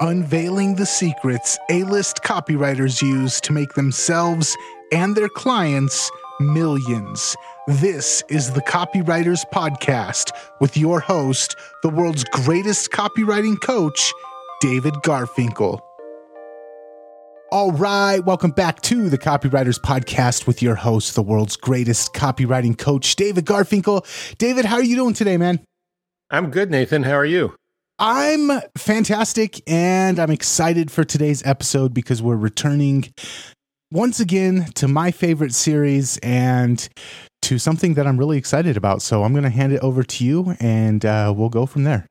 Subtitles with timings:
[0.00, 4.56] unveiling the secrets A list copywriters use to make themselves
[4.92, 6.10] and their clients
[6.40, 7.34] millions.
[7.66, 10.30] This is the Copywriters Podcast
[10.60, 14.12] with your host, the world's greatest copywriting coach,
[14.60, 15.80] David Garfinkel.
[17.50, 22.76] All right, welcome back to the Copywriters Podcast with your host, the world's greatest copywriting
[22.78, 24.06] coach, David Garfinkel.
[24.38, 25.60] David, how are you doing today, man?
[26.30, 27.02] I'm good, Nathan.
[27.02, 27.57] How are you?
[28.00, 33.12] I'm fantastic and I'm excited for today's episode because we're returning
[33.90, 36.88] once again to my favorite series and
[37.42, 39.02] to something that I'm really excited about.
[39.02, 42.06] So I'm going to hand it over to you and uh, we'll go from there.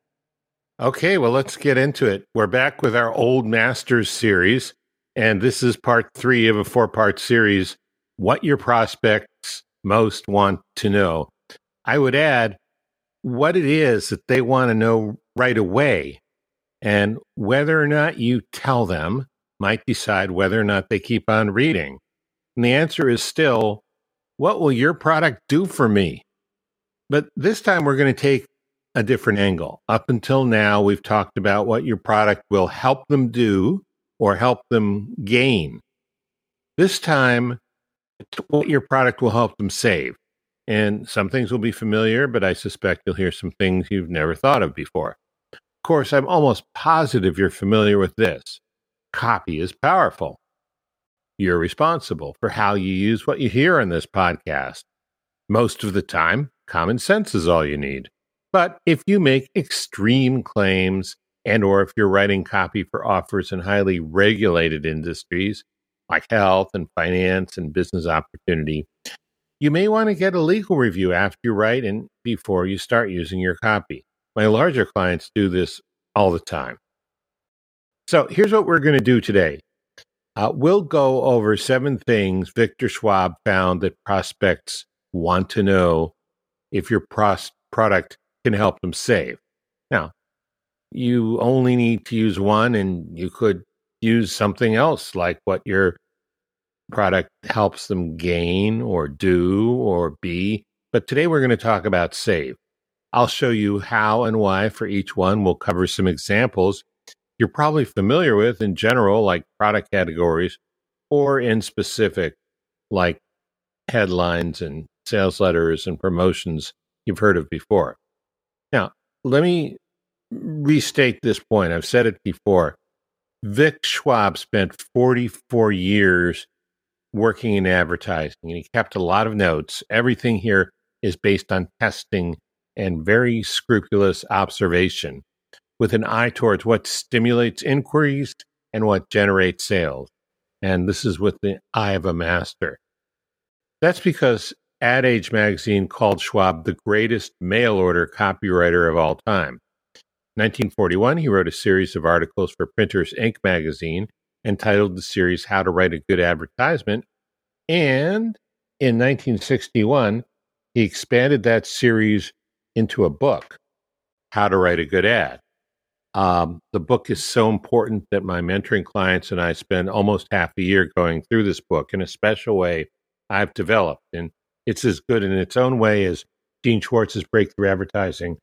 [0.81, 2.25] Okay, well, let's get into it.
[2.35, 4.73] We're back with our Old Masters series,
[5.15, 7.77] and this is part three of a four part series
[8.17, 11.29] What Your Prospects Most Want to Know.
[11.83, 12.57] I would add
[13.23, 16.19] what it is that they want to know right away.
[16.81, 19.25] And whether or not you tell them
[19.59, 21.99] might decide whether or not they keep on reading.
[22.55, 23.81] And the answer is still,
[24.37, 26.21] what will your product do for me?
[27.09, 28.45] But this time we're going to take
[28.93, 29.81] a different angle.
[29.87, 33.83] Up until now, we've talked about what your product will help them do
[34.19, 35.79] or help them gain.
[36.77, 37.59] This time,
[38.47, 40.15] what your product will help them save.
[40.67, 44.35] And some things will be familiar, but I suspect you'll hear some things you've never
[44.35, 45.15] thought of before
[45.87, 48.59] course, I'm almost positive you're familiar with this.
[49.13, 50.37] Copy is powerful.
[51.37, 54.83] You're responsible for how you use what you hear in this podcast.
[55.47, 58.09] Most of the time, common sense is all you need.
[58.51, 61.15] But if you make extreme claims
[61.45, 65.63] and or if you're writing copy for offers in highly regulated industries
[66.09, 68.85] like health and finance and business opportunity,
[69.61, 73.09] you may want to get a legal review after you write and before you start
[73.09, 74.03] using your copy.
[74.37, 75.81] My larger clients do this
[76.15, 76.77] all the time.
[78.07, 79.59] So here's what we're going to do today.
[80.35, 86.13] Uh, we'll go over seven things Victor Schwab found that prospects want to know
[86.71, 88.15] if your pros- product
[88.45, 89.39] can help them save.
[89.89, 90.11] Now,
[90.91, 93.63] you only need to use one, and you could
[94.01, 95.97] use something else like what your
[96.91, 100.63] product helps them gain or do or be.
[100.93, 102.55] But today we're going to talk about save.
[103.13, 105.43] I'll show you how and why for each one.
[105.43, 106.83] We'll cover some examples
[107.37, 110.57] you're probably familiar with in general, like product categories,
[111.09, 112.35] or in specific,
[112.89, 113.19] like
[113.89, 116.73] headlines and sales letters and promotions
[117.05, 117.97] you've heard of before.
[118.71, 118.91] Now,
[119.23, 119.77] let me
[120.31, 121.71] restate this point.
[121.71, 122.75] I've said it before.
[123.43, 126.47] Vic Schwab spent 44 years
[127.13, 129.83] working in advertising and he kept a lot of notes.
[129.89, 132.35] Everything here is based on testing
[132.77, 135.23] and very scrupulous observation
[135.79, 138.35] with an eye towards what stimulates inquiries
[138.71, 140.09] and what generates sales.
[140.61, 142.77] And this is with the eye of a master.
[143.81, 149.59] That's because Ad Age magazine called Schwab the greatest mail order copywriter of all time.
[150.35, 154.07] In 1941, he wrote a series of articles for Printers Ink magazine
[154.45, 157.05] entitled the series How to Write a Good Advertisement.
[157.67, 158.37] And
[158.79, 160.23] in 1961,
[160.73, 162.31] he expanded that series
[162.77, 163.57] into a book,
[164.31, 165.39] How to Write a Good Ad.
[166.13, 170.51] Um, the book is so important that my mentoring clients and I spend almost half
[170.57, 172.87] a year going through this book in a special way
[173.29, 174.03] I've developed.
[174.13, 174.31] And
[174.65, 176.23] it's as good in its own way as
[176.63, 178.37] Gene Schwartz's Breakthrough Advertising.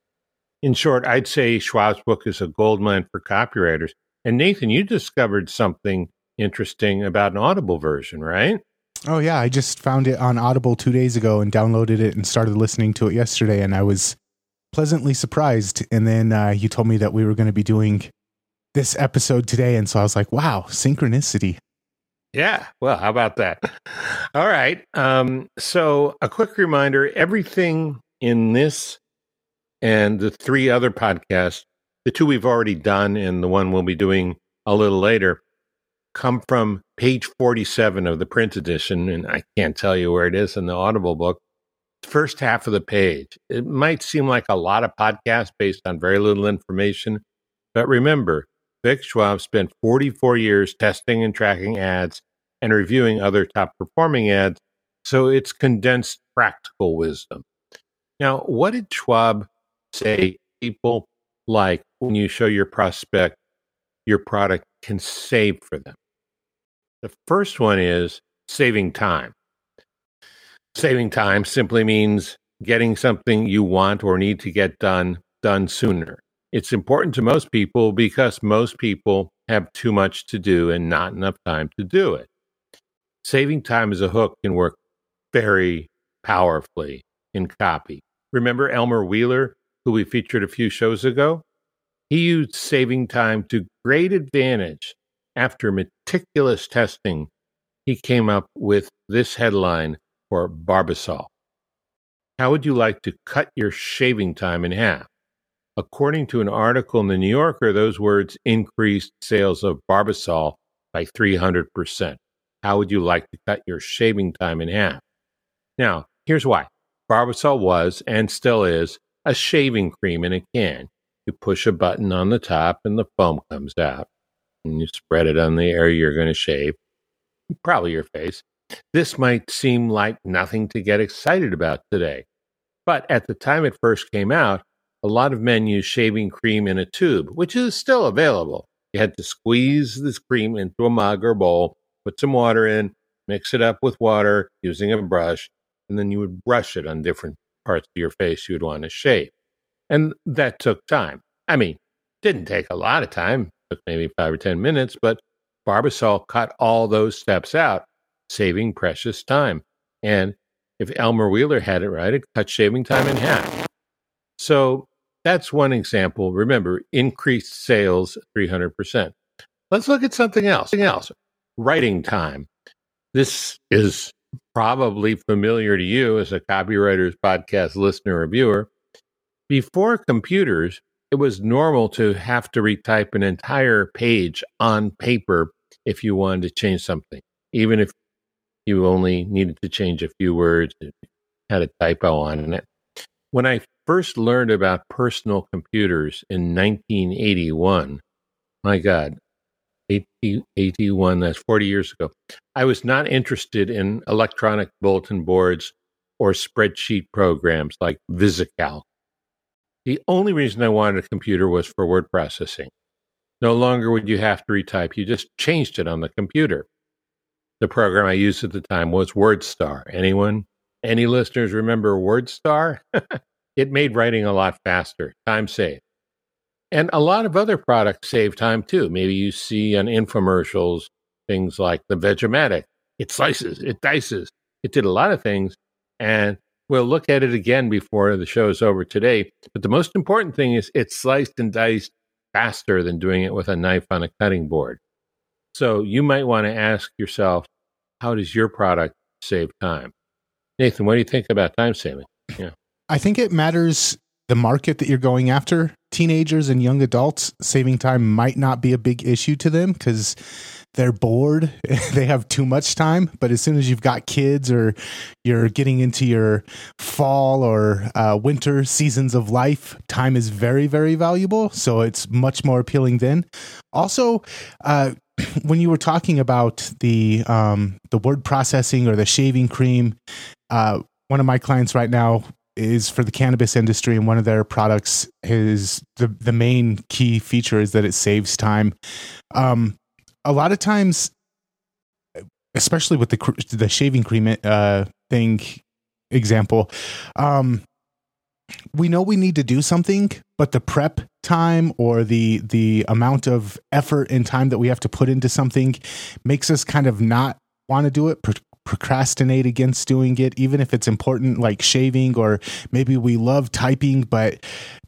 [0.62, 3.90] In short, I'd say Schwab's book is a goldmine for copywriters.
[4.24, 6.08] And Nathan, you discovered something
[6.38, 8.60] interesting about an Audible version, right?
[9.06, 12.26] Oh yeah, I just found it on Audible 2 days ago and downloaded it and
[12.26, 14.16] started listening to it yesterday and I was
[14.74, 15.86] pleasantly surprised.
[15.92, 18.02] And then uh, you told me that we were going to be doing
[18.74, 19.76] this episode today.
[19.76, 21.58] And so I was like, wow, synchronicity.
[22.32, 22.66] Yeah.
[22.80, 23.60] Well, how about that?
[24.34, 24.84] All right.
[24.94, 28.98] Um, so, a quick reminder everything in this
[29.80, 31.62] and the three other podcasts,
[32.04, 34.34] the two we've already done and the one we'll be doing
[34.66, 35.42] a little later,
[36.14, 39.08] come from page 47 of the print edition.
[39.08, 41.38] And I can't tell you where it is in the Audible book,
[42.04, 43.38] first half of the page.
[43.48, 47.20] It might seem like a lot of podcasts based on very little information,
[47.74, 48.46] but remember,
[48.84, 52.20] Vic Schwab spent 44 years testing and tracking ads
[52.62, 54.60] and reviewing other top performing ads,
[55.04, 57.42] so it's condensed practical wisdom.
[58.20, 59.46] Now, what did Schwab
[59.92, 61.06] say people
[61.46, 63.36] like when you show your prospect
[64.06, 65.94] your product can save for them?
[67.02, 69.33] The first one is saving time.
[70.76, 76.18] Saving time simply means getting something you want or need to get done done sooner.
[76.52, 81.12] It's important to most people because most people have too much to do and not
[81.12, 82.26] enough time to do it.
[83.24, 84.76] Saving time as a hook can work
[85.32, 85.88] very
[86.22, 87.02] powerfully
[87.34, 88.00] in copy.
[88.32, 89.54] Remember Elmer Wheeler,
[89.84, 91.42] who we featured a few shows ago?
[92.10, 94.94] He used saving time to great advantage.
[95.36, 97.28] After meticulous testing,
[97.86, 99.98] he came up with this headline
[100.34, 101.26] for Barbasol.
[102.40, 105.06] How would you like to cut your shaving time in half?
[105.76, 110.54] According to an article in the New Yorker, those words increased sales of Barbasol
[110.92, 112.16] by 300%.
[112.64, 114.98] How would you like to cut your shaving time in half?
[115.78, 116.66] Now, here's why.
[117.08, 120.88] Barbasol was and still is a shaving cream in a can.
[121.26, 124.08] You push a button on the top and the foam comes out.
[124.64, 126.74] And you spread it on the area you're going to shave,
[127.62, 128.42] probably your face.
[128.92, 132.24] This might seem like nothing to get excited about today.
[132.86, 134.62] But at the time it first came out,
[135.02, 138.66] a lot of men used shaving cream in a tube, which is still available.
[138.92, 142.92] You had to squeeze this cream into a mug or bowl, put some water in,
[143.28, 145.50] mix it up with water using a brush,
[145.88, 148.82] and then you would brush it on different parts of your face you would want
[148.82, 149.30] to shave.
[149.90, 151.20] And that took time.
[151.48, 151.76] I mean,
[152.22, 155.18] didn't take a lot of time, took maybe five or 10 minutes, but
[155.68, 157.84] Barbasol cut all those steps out,
[158.34, 159.62] saving precious time.
[160.02, 160.34] And
[160.78, 163.66] if Elmer Wheeler had it right, it cut shaving time in half.
[164.38, 164.88] So
[165.24, 166.32] that's one example.
[166.32, 169.12] Remember, increased sales 300%.
[169.70, 170.70] Let's look at something else.
[170.70, 171.10] Something else.
[171.56, 172.46] Writing time.
[173.14, 174.10] This is
[174.54, 178.70] probably familiar to you as a copywriter's podcast listener or viewer.
[179.48, 185.52] Before computers, it was normal to have to retype an entire page on paper
[185.86, 187.20] if you wanted to change something,
[187.52, 187.92] even if
[188.66, 190.74] you only needed to change a few words,
[191.50, 192.64] had a typo on it.
[193.30, 198.00] When I first learned about personal computers in 1981,
[198.62, 199.18] my God,
[199.90, 202.10] 81, that's 40 years ago,
[202.54, 205.72] I was not interested in electronic bulletin boards
[206.18, 208.82] or spreadsheet programs like VisiCalc.
[209.84, 212.70] The only reason I wanted a computer was for word processing.
[213.42, 216.66] No longer would you have to retype, you just changed it on the computer.
[217.60, 219.82] The program I used at the time was WordStar.
[219.92, 220.46] Anyone?
[220.84, 222.80] Any listeners remember WordStar?
[223.56, 225.80] it made writing a lot faster, time saved.
[226.70, 228.90] And a lot of other products save time too.
[228.90, 230.82] Maybe you see on infomercials
[231.28, 232.64] things like the Veg-O-Matic.
[232.98, 234.28] It slices, it dices,
[234.62, 235.56] it did a lot of things.
[236.00, 239.30] And we'll look at it again before the show is over today.
[239.52, 241.92] But the most important thing is it sliced and diced
[242.32, 244.78] faster than doing it with a knife on a cutting board.
[245.54, 247.46] So you might want to ask yourself,
[248.00, 249.92] how does your product save time?
[250.58, 252.04] Nathan, what do you think about time saving?
[252.38, 252.50] Yeah.
[252.88, 253.96] I think it matters
[254.28, 255.74] the market that you're going after.
[255.90, 260.16] Teenagers and young adults, saving time might not be a big issue to them because
[260.74, 261.52] they're bored.
[261.92, 263.10] they have too much time.
[263.20, 264.74] But as soon as you've got kids or
[265.24, 266.44] you're getting into your
[266.78, 271.50] fall or uh, winter seasons of life, time is very, very valuable.
[271.50, 273.24] So it's much more appealing then.
[273.72, 274.22] Also,
[274.64, 274.94] uh,
[275.42, 279.96] when you were talking about the um, the word processing or the shaving cream,
[280.50, 282.24] uh, one of my clients right now
[282.56, 287.18] is for the cannabis industry, and one of their products is the the main key
[287.18, 288.74] feature is that it saves time.
[289.34, 289.76] Um,
[290.24, 291.10] a lot of times,
[292.54, 295.40] especially with the the shaving cream uh, thing
[296.10, 296.70] example,
[297.16, 297.62] um,
[298.74, 303.26] we know we need to do something, but the prep time or the the amount
[303.26, 305.74] of effort and time that we have to put into something
[306.24, 307.36] makes us kind of not
[307.68, 308.18] want to do it
[308.64, 312.40] procrastinate against doing it even if it's important like shaving or
[312.72, 314.42] maybe we love typing but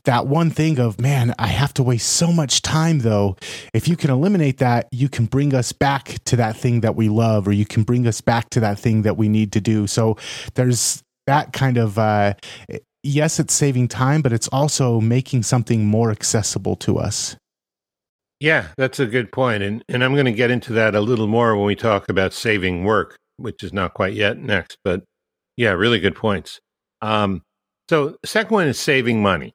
[0.04, 3.36] that one thing of man i have to waste so much time though.
[3.72, 7.08] If you can eliminate that you can bring us back to that thing that we
[7.08, 9.86] love or you can bring us back to that thing that we need to do.
[9.86, 10.16] So
[10.54, 12.34] there's that kind of uh,
[13.06, 17.36] yes, it's saving time, but it's also making something more accessible to us.
[18.40, 19.62] Yeah, that's a good point.
[19.62, 22.32] And, and I'm going to get into that a little more when we talk about
[22.34, 24.76] saving work, which is not quite yet next.
[24.84, 25.04] But
[25.56, 26.60] yeah, really good points.
[27.00, 27.42] Um,
[27.88, 29.52] so, second one is saving money.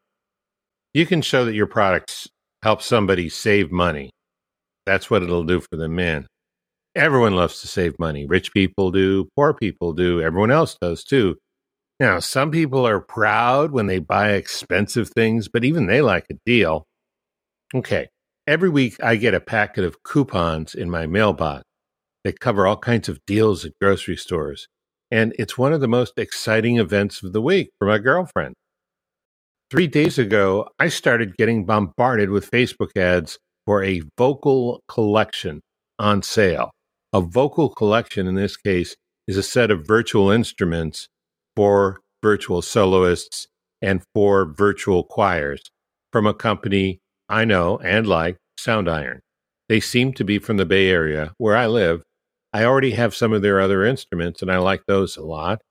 [0.93, 2.27] You can show that your products
[2.63, 4.09] help somebody save money.
[4.85, 6.27] That's what it'll do for the man.
[6.95, 8.25] Everyone loves to save money.
[8.25, 11.37] Rich people do, poor people do, everyone else does too.
[12.01, 16.37] Now, some people are proud when they buy expensive things, but even they like a
[16.47, 16.87] deal.
[17.75, 18.07] Okay,
[18.47, 21.63] every week I get a packet of coupons in my mailbox
[22.23, 24.67] that cover all kinds of deals at grocery stores.
[25.11, 28.55] And it's one of the most exciting events of the week for my girlfriend.
[29.69, 35.61] Three days ago, I started getting bombarded with Facebook ads for a vocal collection
[35.99, 36.71] on sale.
[37.13, 38.95] A vocal collection, in this case,
[39.27, 41.07] is a set of virtual instruments
[41.55, 43.47] for virtual soloists
[43.81, 45.63] and for virtual choirs
[46.11, 49.19] from a company I know and like, Soundiron.
[49.69, 52.03] They seem to be from the Bay Area, where I live.
[52.53, 55.61] I already have some of their other instruments, and I like those a lot.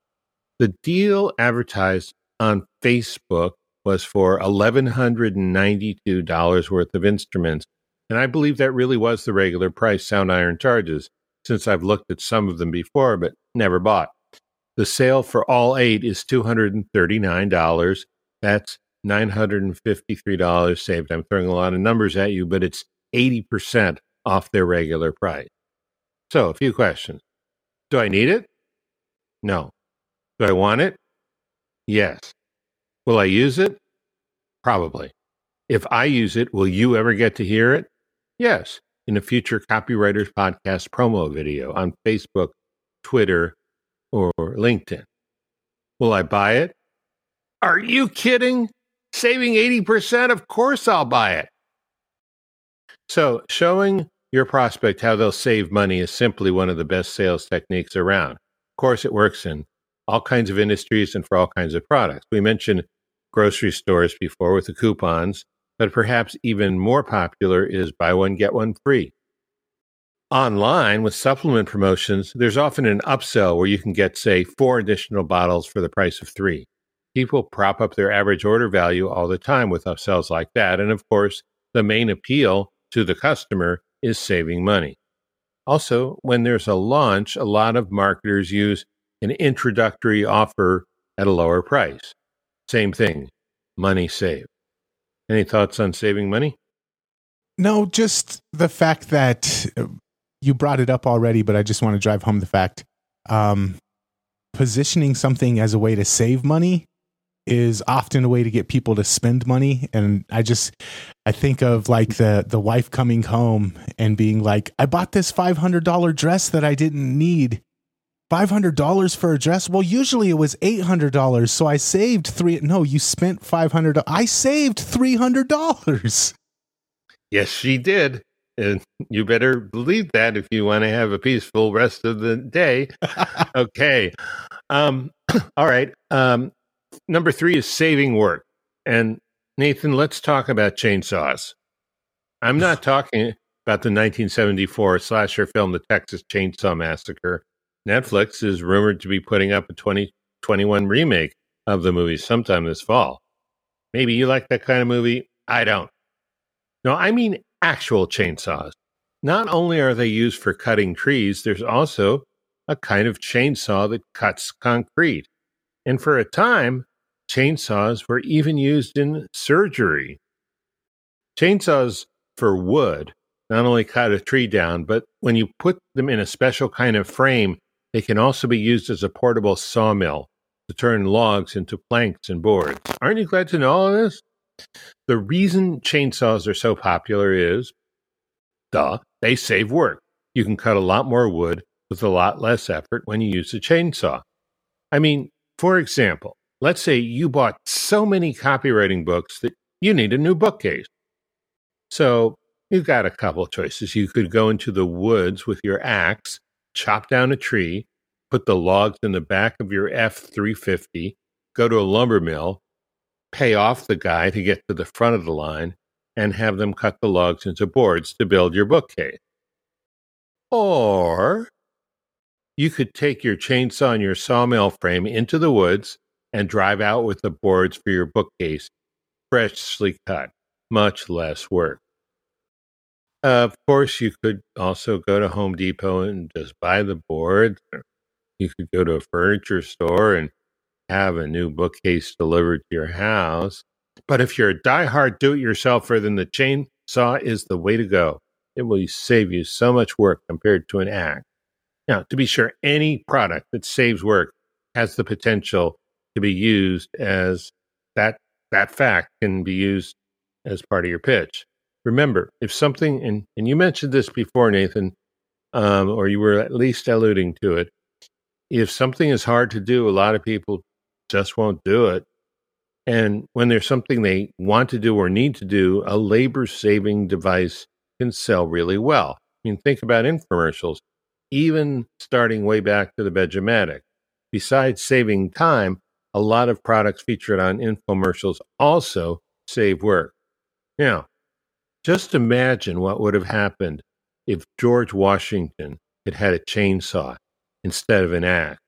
[0.58, 3.50] The deal advertised on Facebook
[3.84, 7.66] was for $1,192 worth of instruments.
[8.08, 11.10] And I believe that really was the regular price Soundiron charges,
[11.46, 14.08] since I've looked at some of them before but never bought.
[14.80, 18.04] The sale for all eight is $239.
[18.40, 21.12] That's $953 saved.
[21.12, 25.49] I'm throwing a lot of numbers at you, but it's 80% off their regular price.
[26.32, 27.20] So, a few questions.
[27.90, 28.46] Do I need it?
[29.42, 29.68] No.
[30.38, 30.96] Do I want it?
[31.87, 32.32] Yes.
[33.04, 33.76] Will I use it?
[34.62, 35.10] Probably.
[35.68, 37.84] If I use it, will you ever get to hear it?
[38.38, 42.52] Yes, in a future Copywriters Podcast promo video on Facebook,
[43.04, 43.56] Twitter,
[44.12, 45.04] or LinkedIn.
[45.98, 46.72] Will I buy it?
[47.62, 48.70] Are you kidding?
[49.12, 50.30] Saving 80%?
[50.30, 51.48] Of course I'll buy it.
[53.08, 57.46] So, showing your prospect how they'll save money is simply one of the best sales
[57.46, 58.32] techniques around.
[58.32, 59.64] Of course, it works in
[60.06, 62.26] all kinds of industries and for all kinds of products.
[62.30, 62.84] We mentioned
[63.32, 65.44] grocery stores before with the coupons,
[65.78, 69.12] but perhaps even more popular is buy one, get one free.
[70.30, 75.25] Online with supplement promotions, there's often an upsell where you can get, say, four additional
[75.25, 76.66] bottles for the price of three.
[77.16, 80.78] People prop up their average order value all the time with upsells like that.
[80.78, 81.42] And of course,
[81.75, 84.94] the main appeal to the customer is saving money.
[85.66, 88.84] Also, when there's a launch, a lot of marketers use
[89.22, 90.84] an introductory offer
[91.18, 92.14] at a lower price.
[92.68, 93.28] Same thing,
[93.76, 94.46] money saved.
[95.28, 96.54] Any thoughts on saving money?
[97.58, 99.66] No, just the fact that
[100.40, 102.85] you brought it up already, but I just want to drive home the fact
[103.28, 103.76] um,
[104.52, 106.87] positioning something as a way to save money
[107.47, 110.75] is often a way to get people to spend money and i just
[111.25, 115.32] i think of like the the wife coming home and being like i bought this
[115.32, 117.62] $500 dress that i didn't need
[118.30, 119.68] $500 for a dress?
[119.68, 121.49] Well, usually it was $800.
[121.49, 122.61] So I saved three.
[122.62, 126.35] No, you spent 500 I saved $300.
[127.30, 128.23] Yes, she did.
[128.59, 132.37] And you better believe that if you want to have a peaceful rest of the
[132.37, 132.88] day.
[133.57, 134.12] okay.
[134.69, 135.11] Um,
[135.57, 135.92] all right.
[136.11, 136.52] Um,
[137.09, 138.45] number three is saving work.
[138.85, 139.19] And
[139.57, 141.54] Nathan, let's talk about chainsaws.
[142.42, 143.35] I'm not talking
[143.66, 147.42] about the 1974 slasher film, The Texas Chainsaw Massacre.
[147.88, 151.35] Netflix is rumored to be putting up a 2021 remake
[151.66, 153.21] of the movie sometime this fall.
[153.95, 155.28] Maybe you like that kind of movie.
[155.49, 155.90] I don't.
[156.85, 158.72] No, I mean actual chainsaws.
[159.22, 162.24] Not only are they used for cutting trees, there's also
[162.68, 165.26] a kind of chainsaw that cuts concrete.
[165.84, 166.84] And for a time,
[167.30, 170.18] chainsaws were even used in surgery.
[171.38, 173.12] Chainsaws for wood
[173.50, 176.96] not only cut a tree down, but when you put them in a special kind
[176.96, 177.58] of frame,
[177.92, 180.28] they can also be used as a portable sawmill
[180.68, 182.78] to turn logs into planks and boards.
[183.02, 184.22] Aren't you glad to know all this?
[185.06, 187.72] The reason chainsaws are so popular is,
[188.72, 190.00] duh, they save work.
[190.34, 193.52] You can cut a lot more wood with a lot less effort when you use
[193.54, 194.22] a chainsaw.
[194.92, 200.12] I mean, for example, let's say you bought so many copywriting books that you need
[200.12, 200.86] a new bookcase.
[201.90, 202.36] So
[202.70, 203.96] you've got a couple of choices.
[203.96, 206.38] You could go into the woods with your axe
[206.74, 207.86] chop down a tree,
[208.30, 211.16] put the logs in the back of your F 350,
[211.54, 212.60] go to a lumber mill,
[213.32, 215.75] pay off the guy to get to the front of the line,
[216.16, 219.18] and have them cut the logs into boards to build your bookcase.
[220.50, 221.49] Or
[222.56, 225.96] you could take your chainsaw and your sawmill frame into the woods
[226.32, 228.68] and drive out with the boards for your bookcase,
[229.30, 230.30] freshly cut,
[230.70, 231.78] much less work.
[233.22, 237.60] Of course, you could also go to Home Depot and just buy the boards.
[238.38, 240.30] You could go to a furniture store and
[240.90, 243.62] have a new bookcase delivered to your house.
[244.09, 248.18] But if you're a die-hard do-it-yourselfer, then the chainsaw is the way to go.
[248.56, 251.25] It will save you so much work compared to an axe.
[251.88, 254.32] Now, to be sure, any product that saves work
[254.75, 255.76] has the potential
[256.14, 257.50] to be used as
[257.97, 258.16] that
[258.50, 259.94] that fact can be used
[260.44, 261.44] as part of your pitch
[261.85, 264.92] remember if something and, and you mentioned this before nathan
[265.52, 267.70] um, or you were at least alluding to it
[268.50, 270.62] if something is hard to do a lot of people
[271.10, 272.04] just won't do it
[272.86, 277.06] and when there's something they want to do or need to do a labor saving
[277.08, 277.66] device
[278.00, 279.18] can sell really well.
[279.44, 280.78] I mean, think about infomercials,
[281.30, 283.80] even starting way back to the Veg-O-Matic.
[284.32, 285.78] Besides saving time,
[286.14, 290.12] a lot of products featured on infomercials also save work.
[290.78, 291.06] Now,
[291.84, 293.82] just imagine what would have happened
[294.26, 297.16] if George Washington had had a chainsaw
[297.62, 298.58] instead of an axe.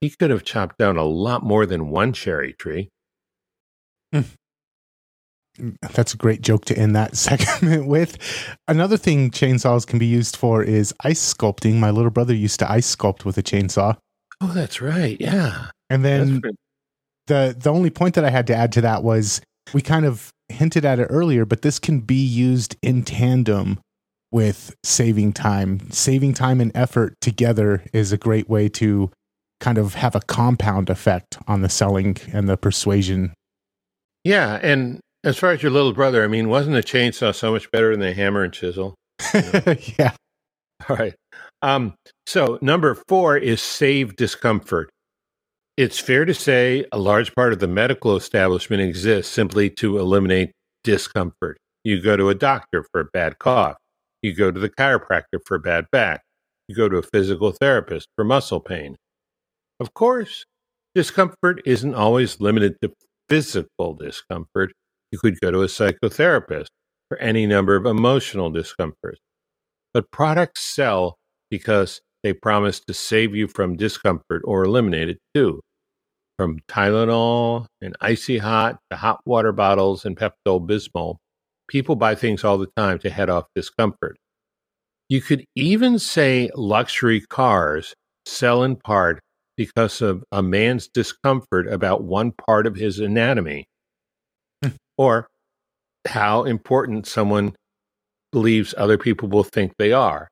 [0.00, 2.90] He could have chopped down a lot more than one cherry tree.
[4.12, 4.22] Hmm.
[5.94, 8.18] That's a great joke to end that segment with.
[8.68, 11.74] Another thing chainsaws can be used for is ice sculpting.
[11.76, 13.96] My little brother used to ice sculpt with a chainsaw.
[14.40, 15.16] Oh, that's right.
[15.18, 15.68] Yeah.
[15.88, 16.42] And then
[17.26, 19.40] the the only point that I had to add to that was
[19.72, 23.80] we kind of hinted at it earlier, but this can be used in tandem
[24.30, 25.90] with saving time.
[25.90, 29.10] Saving time and effort together is a great way to
[29.60, 33.32] kind of have a compound effect on the selling and the persuasion.
[34.24, 37.70] Yeah, and as far as your little brother, I mean, wasn't a chainsaw so much
[37.70, 38.94] better than the hammer and chisel?
[39.98, 40.12] yeah.
[40.88, 41.14] All right.
[41.62, 41.94] Um,
[42.26, 44.90] so number four is save discomfort.
[45.76, 50.52] It's fair to say a large part of the medical establishment exists simply to eliminate
[50.84, 51.58] discomfort.
[51.84, 53.76] You go to a doctor for a bad cough.
[54.22, 56.22] You go to the chiropractor for a bad back.
[56.68, 58.96] You go to a physical therapist for muscle pain.
[59.78, 60.44] Of course,
[60.94, 62.92] discomfort isn't always limited to
[63.28, 64.72] physical discomfort.
[65.12, 66.68] You could go to a psychotherapist
[67.08, 69.20] for any number of emotional discomforts.
[69.92, 71.16] But products sell
[71.50, 75.60] because they promise to save you from discomfort or eliminate it too.
[76.38, 81.16] From Tylenol and icy hot to hot water bottles and Pepto Bismol,
[81.68, 84.16] people buy things all the time to head off discomfort.
[85.08, 87.94] You could even say luxury cars
[88.26, 89.20] sell in part
[89.56, 93.66] because of a man's discomfort about one part of his anatomy,
[94.62, 94.72] hmm.
[94.96, 95.28] or
[96.06, 97.54] how important someone
[98.32, 100.28] believes other people will think they are.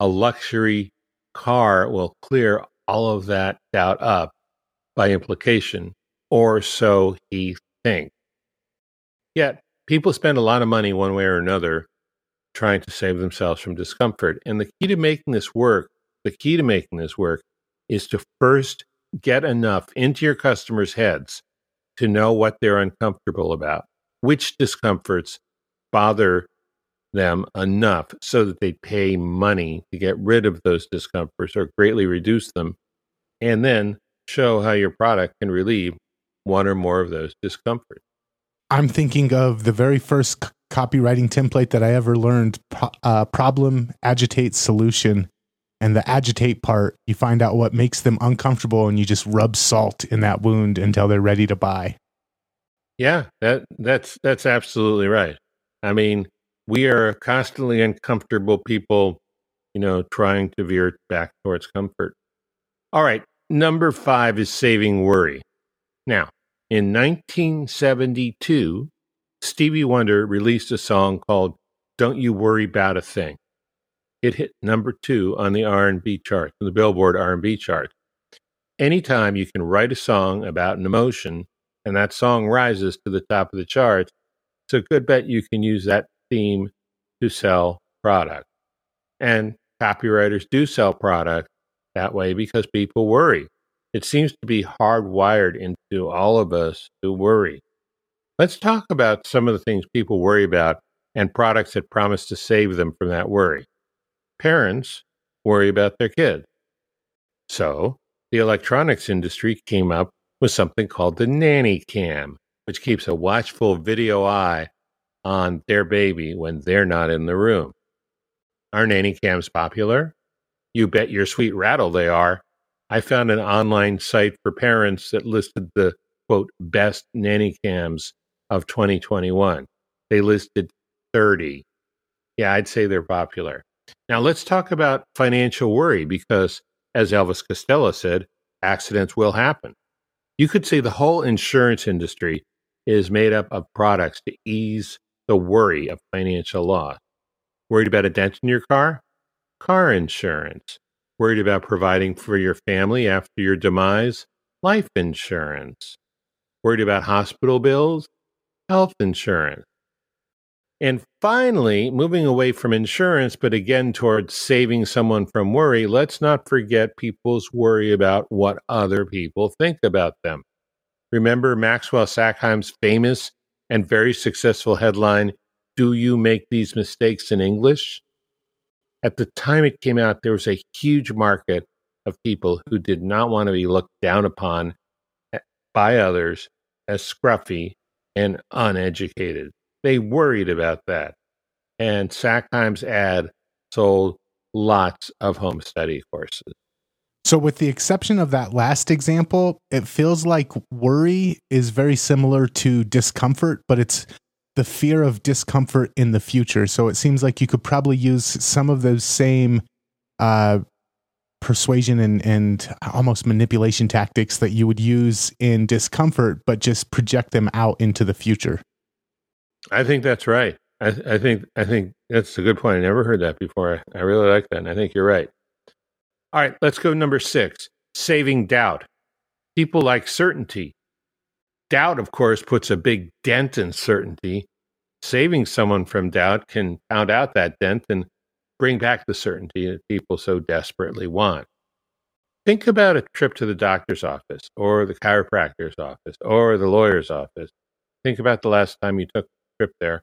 [0.00, 0.90] A luxury
[1.34, 4.32] car will clear all of that doubt up
[4.96, 5.92] by implication,
[6.30, 8.14] or so he thinks.
[9.34, 11.86] Yet, people spend a lot of money one way or another
[12.54, 14.40] trying to save themselves from discomfort.
[14.46, 15.90] And the key to making this work,
[16.22, 17.42] the key to making this work
[17.88, 18.84] is to first
[19.20, 21.42] get enough into your customers' heads
[21.96, 23.84] to know what they're uncomfortable about,
[24.20, 25.38] which discomforts
[25.92, 26.46] bother
[27.12, 32.06] them enough so that they pay money to get rid of those discomforts or greatly
[32.06, 32.76] reduce them,
[33.40, 35.94] and then show how your product can relieve
[36.42, 38.02] one or more of those discomforts.
[38.70, 42.58] I'm thinking of the very first copywriting template that I ever learned
[43.02, 45.28] uh, problem, agitate, solution.
[45.84, 49.54] And the agitate part, you find out what makes them uncomfortable and you just rub
[49.54, 51.98] salt in that wound until they're ready to buy.
[52.96, 55.36] Yeah, that that's that's absolutely right.
[55.82, 56.26] I mean,
[56.66, 59.18] we are constantly uncomfortable people,
[59.74, 62.14] you know, trying to veer back towards comfort.
[62.90, 65.42] All right, number 5 is saving worry.
[66.06, 66.30] Now,
[66.70, 68.88] in 1972,
[69.42, 71.56] Stevie Wonder released a song called
[71.98, 73.36] Don't You Worry About a Thing.
[74.24, 77.92] It hit number 2 on the R&B chart, the Billboard R&B chart.
[78.78, 81.44] Anytime you can write a song about an emotion
[81.84, 84.10] and that song rises to the top of the charts,
[84.64, 86.70] it's a good bet you can use that theme
[87.20, 88.46] to sell product.
[89.20, 91.48] And copywriters do sell product
[91.94, 93.46] that way because people worry.
[93.92, 97.60] It seems to be hardwired into all of us to worry.
[98.38, 100.78] Let's talk about some of the things people worry about
[101.14, 103.66] and products that promise to save them from that worry.
[104.44, 105.04] Parents
[105.42, 106.44] worry about their kids.
[107.48, 107.96] So,
[108.30, 113.76] the electronics industry came up with something called the nanny cam, which keeps a watchful
[113.76, 114.68] video eye
[115.24, 117.72] on their baby when they're not in the room.
[118.74, 120.12] Are nanny cams popular?
[120.74, 122.42] You bet your sweet rattle they are.
[122.90, 125.94] I found an online site for parents that listed the
[126.28, 128.12] quote best nanny cams
[128.50, 129.64] of 2021.
[130.10, 130.70] They listed
[131.14, 131.62] 30.
[132.36, 133.64] Yeah, I'd say they're popular.
[134.08, 136.62] Now let's talk about financial worry because,
[136.94, 138.26] as Elvis Costello said,
[138.62, 139.74] accidents will happen.
[140.38, 142.44] You could say the whole insurance industry
[142.86, 146.98] is made up of products to ease the worry of financial loss.
[147.70, 149.00] Worried about a dent in your car?
[149.60, 150.78] Car insurance.
[151.18, 154.26] Worried about providing for your family after your demise?
[154.62, 155.96] Life insurance.
[156.62, 158.08] Worried about hospital bills?
[158.68, 159.64] Health insurance.
[160.80, 166.48] And finally, moving away from insurance, but again towards saving someone from worry, let's not
[166.48, 170.42] forget people's worry about what other people think about them.
[171.12, 173.30] Remember Maxwell Sackheim's famous
[173.70, 175.32] and very successful headline
[175.76, 178.02] Do You Make These Mistakes in English?
[179.04, 181.66] At the time it came out, there was a huge market
[182.04, 184.74] of people who did not want to be looked down upon
[185.32, 185.38] eh,
[185.72, 186.48] by others
[186.88, 187.72] as scruffy
[188.16, 189.52] and uneducated.
[189.84, 191.14] They worried about that.
[191.78, 193.30] And Sackheim's ad
[193.72, 194.16] sold
[194.54, 196.54] lots of home study courses.
[197.24, 202.46] So, with the exception of that last example, it feels like worry is very similar
[202.48, 204.06] to discomfort, but it's
[204.56, 206.66] the fear of discomfort in the future.
[206.66, 209.62] So, it seems like you could probably use some of those same
[210.18, 210.60] uh,
[211.40, 217.32] persuasion and, and almost manipulation tactics that you would use in discomfort, but just project
[217.32, 218.60] them out into the future.
[219.70, 220.56] I think that's right.
[220.80, 222.78] I, I think I think that's a good point.
[222.78, 223.82] I never heard that before.
[223.94, 225.30] I, I really like that, and I think you're right.
[226.32, 228.84] All right, let's go number six saving doubt.
[229.56, 230.72] People like certainty.
[231.70, 234.46] Doubt, of course, puts a big dent in certainty.
[235.02, 238.06] Saving someone from doubt can pound out that dent and
[238.58, 241.46] bring back the certainty that people so desperately want.
[242.46, 247.10] Think about a trip to the doctor's office or the chiropractor's office or the lawyer's
[247.10, 247.50] office.
[248.02, 249.26] Think about the last time you took
[249.58, 250.02] trip there.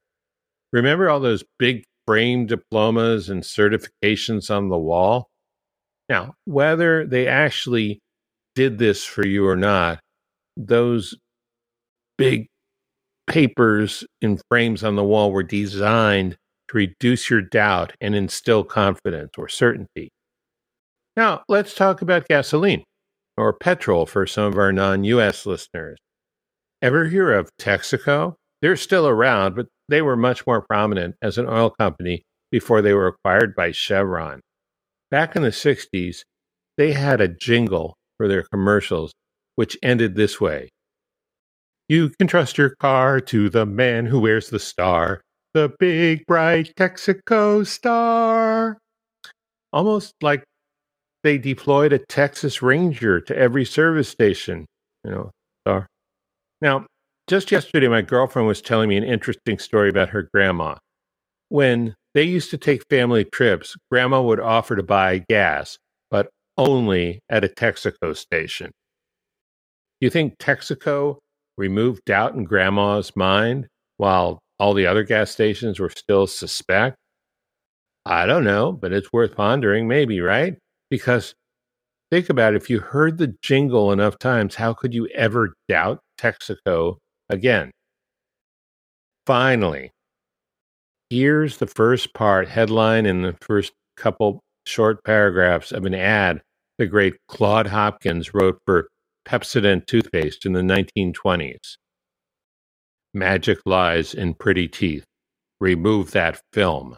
[0.73, 5.29] Remember all those big frame diplomas and certifications on the wall?
[6.09, 7.99] Now, whether they actually
[8.55, 9.99] did this for you or not,
[10.57, 11.15] those
[12.17, 12.47] big
[13.27, 16.37] papers in frames on the wall were designed
[16.69, 20.11] to reduce your doubt and instill confidence or certainty.
[21.15, 22.83] Now, let's talk about gasoline
[23.37, 25.97] or petrol for some of our non US listeners.
[26.81, 28.35] Ever hear of Texaco?
[28.61, 32.93] They're still around, but they were much more prominent as an oil company before they
[32.93, 34.41] were acquired by Chevron.
[35.09, 36.23] Back in the 60s,
[36.77, 39.11] they had a jingle for their commercials,
[39.55, 40.69] which ended this way
[41.89, 45.21] You can trust your car to the man who wears the star,
[45.53, 48.77] the big bright Texaco star.
[49.73, 50.43] Almost like
[51.23, 54.65] they deployed a Texas Ranger to every service station,
[55.03, 55.31] you know,
[55.65, 55.87] star.
[56.61, 56.85] Now,
[57.31, 60.75] just yesterday, my girlfriend was telling me an interesting story about her grandma.
[61.47, 63.77] When they used to take family trips.
[63.89, 65.77] Grandma would offer to buy gas,
[66.09, 68.67] but only at a Texaco station.
[68.67, 71.19] Do You think Texaco
[71.57, 76.97] removed doubt in Grandma's mind while all the other gas stations were still suspect?
[78.05, 80.57] I don't know, but it's worth pondering, maybe, right?
[80.89, 81.33] Because
[82.11, 86.01] think about it, if you heard the jingle enough times, how could you ever doubt
[86.19, 86.97] Texaco
[87.31, 87.71] again?
[89.25, 89.91] Finally,
[91.09, 96.41] here's the first part headline in the first couple short paragraphs of an ad
[96.77, 98.89] the great Claude Hopkins wrote for
[99.27, 101.77] Pepsodent toothpaste in the 1920s.
[103.13, 105.05] Magic lies in pretty teeth.
[105.59, 106.97] Remove that film.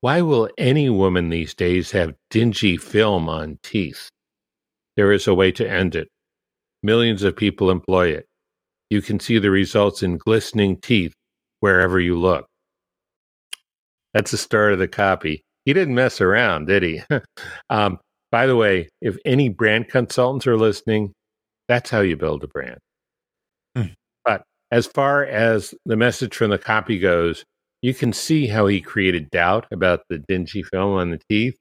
[0.00, 4.08] Why will any woman these days have dingy film on teeth?
[4.96, 6.08] There is a way to end it.
[6.82, 8.24] Millions of people employ it.
[8.92, 11.14] You can see the results in glistening teeth
[11.60, 12.44] wherever you look.
[14.12, 15.40] That's the start of the copy.
[15.64, 17.00] He didn't mess around, did he?
[17.70, 18.00] um,
[18.30, 21.14] by the way, if any brand consultants are listening,
[21.68, 22.76] that's how you build a brand.
[23.74, 23.94] Mm.
[24.26, 27.46] But as far as the message from the copy goes,
[27.80, 31.56] you can see how he created doubt about the dingy film on the teeth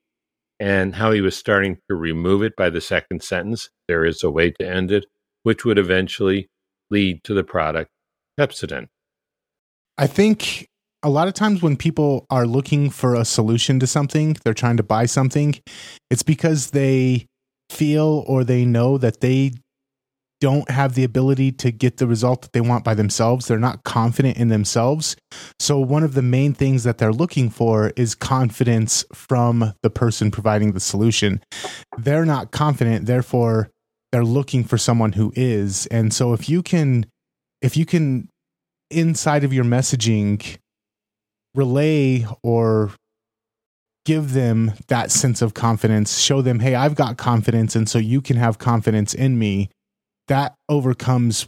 [0.59, 3.69] and how he was starting to remove it by the second sentence.
[3.87, 5.05] There is a way to end it,
[5.43, 6.49] which would eventually
[6.91, 7.89] lead to the product
[8.39, 8.87] Pepsodent.
[9.97, 10.67] I think
[11.03, 14.77] a lot of times when people are looking for a solution to something, they're trying
[14.77, 15.55] to buy something,
[16.09, 17.25] it's because they
[17.69, 19.51] feel or they know that they
[20.41, 23.47] don't have the ability to get the result that they want by themselves.
[23.47, 25.15] They're not confident in themselves.
[25.59, 30.31] So, one of the main things that they're looking for is confidence from the person
[30.31, 31.41] providing the solution.
[31.97, 33.69] They're not confident, therefore,
[34.11, 35.85] they're looking for someone who is.
[35.87, 37.05] And so, if you can,
[37.61, 38.27] if you can,
[38.89, 40.57] inside of your messaging,
[41.55, 42.91] relay or
[44.05, 48.21] give them that sense of confidence, show them, hey, I've got confidence, and so you
[48.21, 49.69] can have confidence in me.
[50.27, 51.47] That overcomes,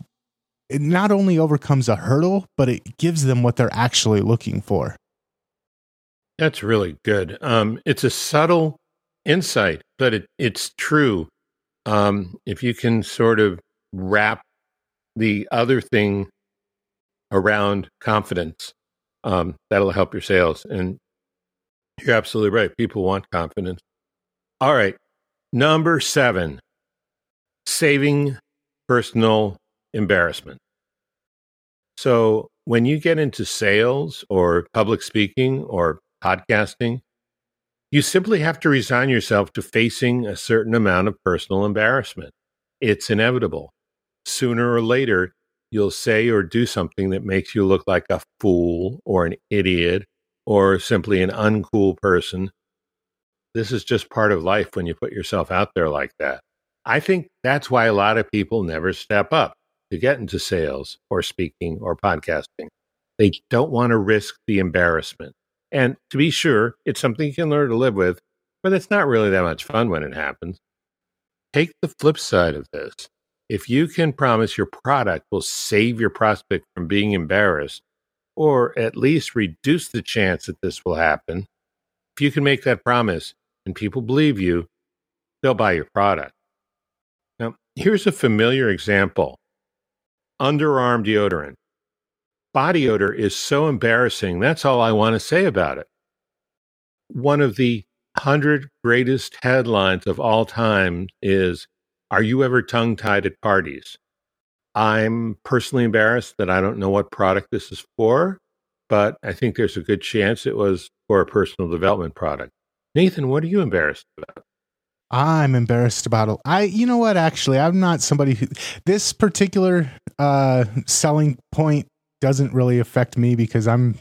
[0.69, 4.95] it not only overcomes a hurdle, but it gives them what they're actually looking for.
[6.37, 7.37] That's really good.
[7.41, 8.77] Um, it's a subtle
[9.25, 11.27] insight, but it, it's true.
[11.85, 13.59] Um, if you can sort of
[13.91, 14.41] wrap
[15.15, 16.29] the other thing
[17.31, 18.73] around confidence,
[19.23, 20.65] um, that'll help your sales.
[20.69, 20.97] And
[22.01, 22.75] you're absolutely right.
[22.77, 23.79] People want confidence.
[24.61, 24.95] All right.
[25.51, 26.59] Number seven,
[27.67, 28.37] saving
[28.87, 29.57] personal
[29.93, 30.57] embarrassment.
[31.97, 37.01] So when you get into sales or public speaking or podcasting,
[37.93, 42.31] you simply have to resign yourself to facing a certain amount of personal embarrassment.
[42.81, 43.71] It's inevitable.
[44.25, 45.35] Sooner or later,
[45.69, 50.05] you'll say or do something that makes you look like a fool or an idiot
[50.47, 52.49] or simply an uncool person.
[53.53, 56.41] This is just part of life when you put yourself out there like that.
[56.85, 59.53] I think that's why a lot of people never step up
[59.91, 62.69] to get into sales or speaking or podcasting.
[63.19, 65.33] They don't want to risk the embarrassment.
[65.73, 68.19] And to be sure, it's something you can learn to live with,
[68.61, 70.59] but it's not really that much fun when it happens.
[71.51, 72.93] Take the flip side of this.
[73.49, 77.81] If you can promise your product will save your prospect from being embarrassed,
[78.35, 81.47] or at least reduce the chance that this will happen,
[82.15, 83.33] if you can make that promise
[83.65, 84.67] and people believe you,
[85.41, 86.33] they'll buy your product.
[87.39, 89.39] Now, here's a familiar example
[90.39, 91.55] underarm deodorant.
[92.53, 94.39] Body odor is so embarrassing.
[94.39, 95.87] That's all I want to say about it.
[97.07, 97.83] One of the
[98.15, 101.67] 100 greatest headlines of all time is
[102.11, 103.97] Are you ever tongue tied at parties?
[104.75, 108.39] I'm personally embarrassed that I don't know what product this is for,
[108.89, 112.51] but I think there's a good chance it was for a personal development product.
[112.95, 114.43] Nathan, what are you embarrassed about?
[115.09, 116.37] I'm embarrassed about it.
[116.43, 117.17] I, you know what?
[117.17, 118.47] Actually, I'm not somebody who
[118.85, 121.87] this particular uh, selling point
[122.23, 123.99] doesn't really affect me because I'm,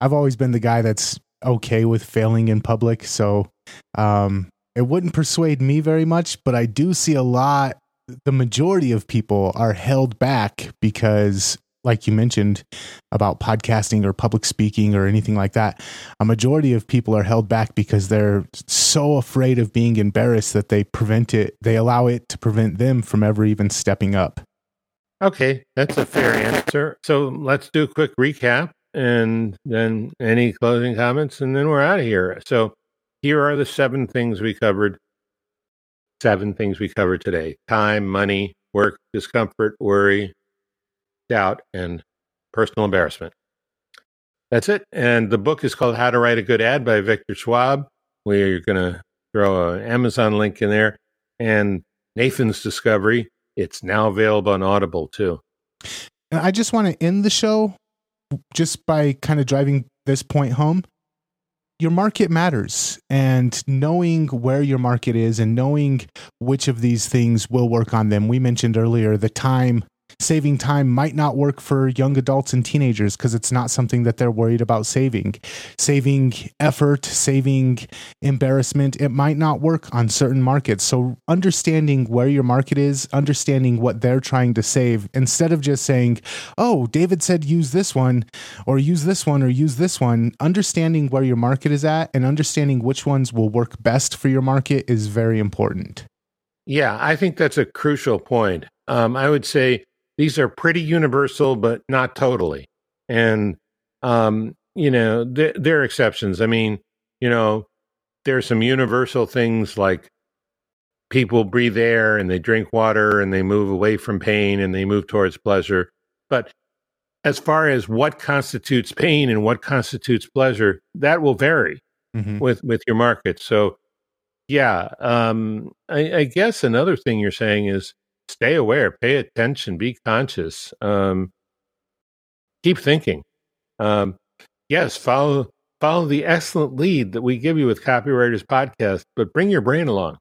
[0.00, 3.02] I've always been the guy that's okay with failing in public.
[3.02, 3.50] So,
[3.98, 7.76] um, it wouldn't persuade me very much, but I do see a lot.
[8.24, 12.62] The majority of people are held back because like you mentioned
[13.10, 15.82] about podcasting or public speaking or anything like that,
[16.20, 20.68] a majority of people are held back because they're so afraid of being embarrassed that
[20.68, 24.40] they prevent it, they allow it to prevent them from ever even stepping up.
[25.24, 26.98] Okay, that's a fair answer.
[27.02, 31.98] So let's do a quick recap and then any closing comments, and then we're out
[31.98, 32.42] of here.
[32.46, 32.74] So
[33.22, 34.98] here are the seven things we covered.
[36.22, 40.34] Seven things we covered today time, money, work, discomfort, worry,
[41.30, 42.02] doubt, and
[42.52, 43.32] personal embarrassment.
[44.50, 44.84] That's it.
[44.92, 47.88] And the book is called How to Write a Good Ad by Victor Schwab.
[48.26, 49.00] We're going to
[49.32, 50.98] throw an Amazon link in there.
[51.38, 51.82] And
[52.14, 55.40] Nathan's Discovery, it's now available on Audible too.
[56.30, 57.74] And I just want to end the show
[58.54, 60.84] just by kind of driving this point home.
[61.80, 66.06] Your market matters, and knowing where your market is and knowing
[66.38, 68.28] which of these things will work on them.
[68.28, 69.84] We mentioned earlier the time
[70.20, 74.16] saving time might not work for young adults and teenagers because it's not something that
[74.16, 75.34] they're worried about saving.
[75.78, 77.78] Saving effort, saving
[78.22, 80.84] embarrassment, it might not work on certain markets.
[80.84, 85.84] So, understanding where your market is, understanding what they're trying to save, instead of just
[85.84, 86.20] saying,
[86.58, 88.24] oh, David said use this one,
[88.66, 92.24] or use this one, or use this one, understanding where your market is at and
[92.24, 96.06] understanding which ones will work best for your market is very important.
[96.66, 98.64] Yeah, I think that's a crucial point.
[98.88, 99.84] Um, I would say
[100.18, 102.66] these are pretty universal, but not totally.
[103.08, 103.56] And,
[104.02, 106.40] um, you know, th- there are exceptions.
[106.40, 106.78] I mean,
[107.20, 107.66] you know,
[108.24, 110.08] there's some universal things like
[111.10, 114.84] people breathe air and they drink water and they move away from pain and they
[114.84, 115.90] move towards pleasure.
[116.30, 116.50] But
[117.24, 121.80] as far as what constitutes pain and what constitutes pleasure, that will vary
[122.16, 122.38] mm-hmm.
[122.38, 123.40] with with your market.
[123.40, 123.76] So,
[124.48, 127.94] yeah, um, I, I guess another thing you're saying is
[128.28, 131.30] stay aware, pay attention, be conscious, um,
[132.62, 133.22] keep thinking.
[133.78, 134.16] Um,
[134.68, 139.50] yes, follow follow the excellent lead that we give you with Copywriters Podcast, but bring
[139.50, 140.18] your brain along.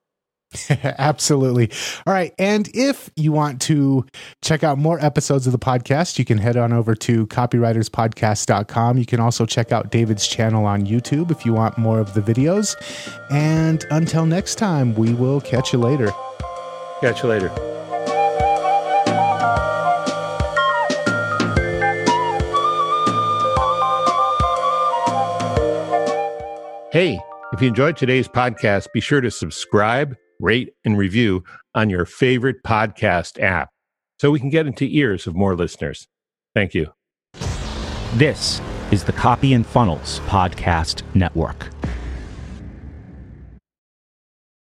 [0.70, 1.72] Absolutely.
[2.06, 2.34] All right.
[2.38, 4.06] And if you want to
[4.42, 8.98] check out more episodes of the podcast, you can head on over to copywriterspodcast.com.
[8.98, 12.22] You can also check out David's channel on YouTube if you want more of the
[12.22, 12.76] videos.
[13.32, 16.12] And until next time, we will catch you later.
[17.02, 17.83] Catch you later.
[26.94, 27.20] Hey,
[27.52, 32.58] if you enjoyed today's podcast, be sure to subscribe, rate, and review on your favorite
[32.64, 33.72] podcast app
[34.20, 36.08] so we can get into ears of more listeners.
[36.54, 36.94] Thank you.
[38.14, 41.72] This is the Copy and Funnels Podcast Network.